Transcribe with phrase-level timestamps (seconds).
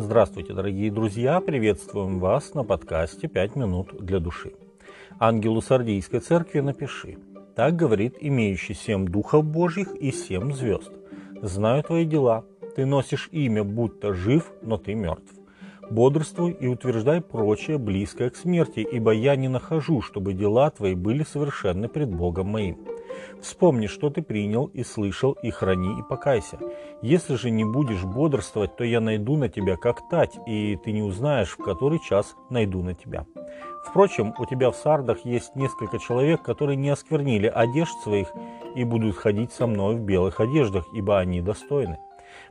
[0.00, 1.40] Здравствуйте, дорогие друзья!
[1.40, 4.52] Приветствуем вас на подкасте «5 минут для души».
[5.18, 7.18] Ангелу Сардийской церкви напиши.
[7.56, 10.92] Так говорит имеющий семь духов Божьих и семь звезд.
[11.42, 12.44] Знаю твои дела.
[12.76, 15.34] Ты носишь имя, будто жив, но ты мертв.
[15.90, 21.24] Бодрствуй и утверждай прочее, близкое к смерти, ибо я не нахожу, чтобы дела твои были
[21.24, 22.78] совершенны пред Богом моим.
[23.40, 26.58] Вспомни, что ты принял и слышал, и храни, и покайся.
[27.02, 31.02] Если же не будешь бодрствовать, то я найду на тебя как тать, и ты не
[31.02, 33.26] узнаешь, в который час найду на тебя.
[33.84, 38.28] Впрочем, у тебя в сардах есть несколько человек, которые не осквернили одежд своих
[38.74, 41.98] и будут ходить со мной в белых одеждах, ибо они достойны.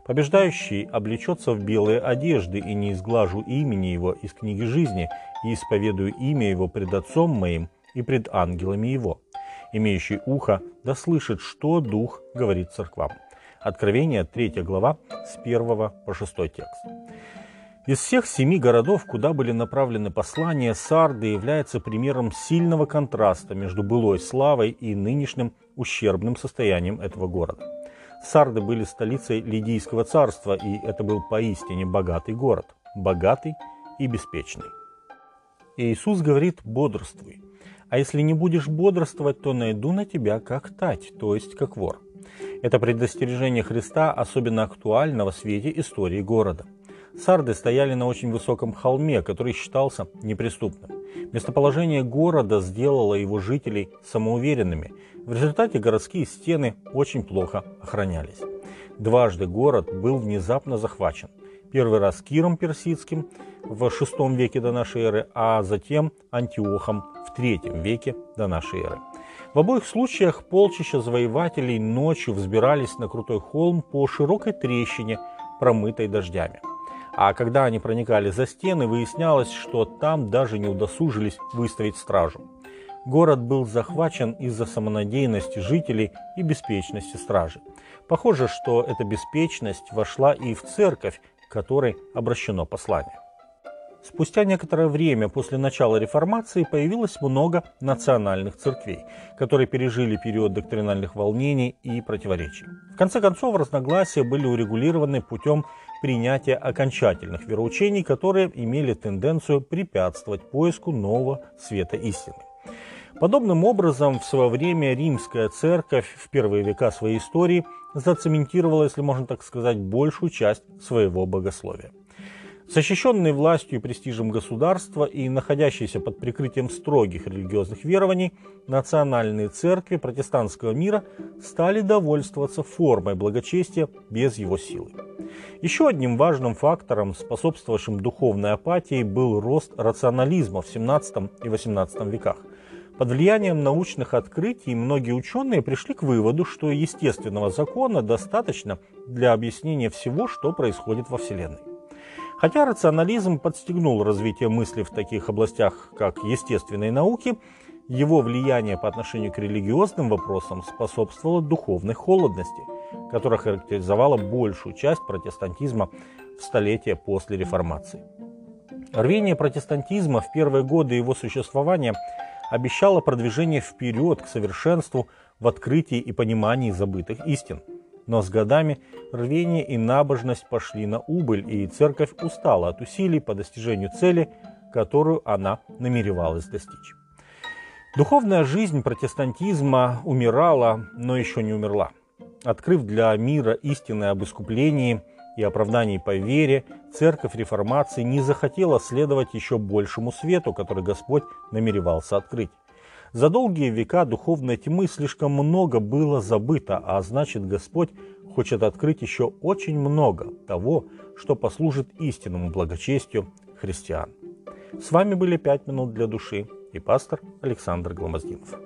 [0.06, 5.10] Побеждающий облечется в белые одежды, и не изглажу имени его из книги жизни,
[5.44, 9.22] и исповедую имя его пред Отцом моим и пред ангелами его.
[9.74, 13.12] Имеющий ухо да слышит, что Дух говорит церквам.
[13.60, 16.86] Откровение, 3 глава, с 1 по 6 текст.
[17.86, 24.20] Из всех семи городов, куда были направлены послания, Сарды является примером сильного контраста между былой
[24.20, 27.64] славой и нынешним ущербным состоянием этого города.
[28.24, 33.54] Сарды были столицей Лидийского царства, и это был поистине богатый город, богатый
[34.00, 34.68] и беспечный.
[35.78, 37.47] Иисус говорит «бодрствуй».
[37.90, 42.02] А если не будешь бодрствовать, то найду на тебя как тать, то есть как вор.
[42.62, 46.66] Это предостережение Христа особенно актуально в свете истории города.
[47.18, 50.92] Сарды стояли на очень высоком холме, который считался неприступным.
[51.32, 54.94] Местоположение города сделало его жителей самоуверенными.
[55.26, 58.40] В результате городские стены очень плохо охранялись.
[59.00, 61.30] Дважды город был внезапно захвачен.
[61.72, 63.28] Первый раз Киром Персидским
[63.64, 69.00] в VI веке до нашей эры, а затем Антиохом в III веке до нашей эры.
[69.54, 75.20] В обоих случаях полчища завоевателей ночью взбирались на крутой холм по широкой трещине,
[75.60, 76.62] промытой дождями.
[77.14, 82.42] А когда они проникали за стены, выяснялось, что там даже не удосужились выставить стражу.
[83.06, 87.62] Город был захвачен из-за самонадеянности жителей и беспечности стражи.
[88.08, 91.20] Похоже, что эта беспечность вошла и в церковь,
[91.50, 93.20] которой обращено послание.
[94.04, 99.06] Спустя некоторое время после начала реформации появилось много национальных церквей,
[99.38, 102.66] которые пережили период доктринальных волнений и противоречий.
[102.94, 105.66] В конце концов, разногласия были урегулированы путем
[106.02, 112.38] принятия окончательных вероучений, которые имели тенденцию препятствовать поиску нового света истины.
[113.20, 119.26] Подобным образом, в свое время римская церковь в первые века своей истории зацементировала, если можно
[119.26, 121.92] так сказать, большую часть своего богословия.
[122.70, 128.34] Защищенные властью и престижем государства и находящиеся под прикрытием строгих религиозных верований,
[128.68, 131.04] национальные церкви протестантского мира
[131.42, 134.92] стали довольствоваться формой благочестия без его силы.
[135.62, 142.38] Еще одним важным фактором, способствовавшим духовной апатии, был рост рационализма в 17 и 18 веках.
[142.98, 149.92] Под влиянием научных открытий многие ученые пришли к выводу, что естественного закона достаточно для объяснения
[149.92, 151.60] всего, что происходит во Вселенной.
[152.40, 157.38] Хотя рационализм подстегнул развитие мысли в таких областях, как естественные науки,
[157.88, 162.62] его влияние по отношению к религиозным вопросам способствовало духовной холодности,
[163.12, 165.90] которая характеризовала большую часть протестантизма
[166.40, 168.04] в столетия после реформации.
[168.92, 171.94] Рвение протестантизма в первые годы его существования
[172.50, 175.08] обещало продвижение вперед к совершенству
[175.40, 177.62] в открытии и понимании забытых истин–
[178.08, 178.80] но с годами
[179.12, 184.30] рвение и набожность пошли на убыль, и церковь устала от усилий по достижению цели,
[184.74, 186.96] которую она намеревалась достичь.
[187.96, 191.92] Духовная жизнь протестантизма умирала, но еще не умерла.
[192.44, 195.02] Открыв для мира истины об искуплении
[195.38, 202.18] и оправдании по вере, церковь реформации не захотела следовать еще большему свету, который Господь намеревался
[202.18, 202.50] открыть.
[203.14, 207.90] За долгие века духовной тьмы слишком много было забыто, а значит Господь
[208.36, 210.86] хочет открыть еще очень много того,
[211.16, 213.32] что послужит истинному благочестию
[213.62, 214.10] христиан.
[214.74, 218.60] С вами были «Пять минут для души» и пастор Александр Гломоздинов.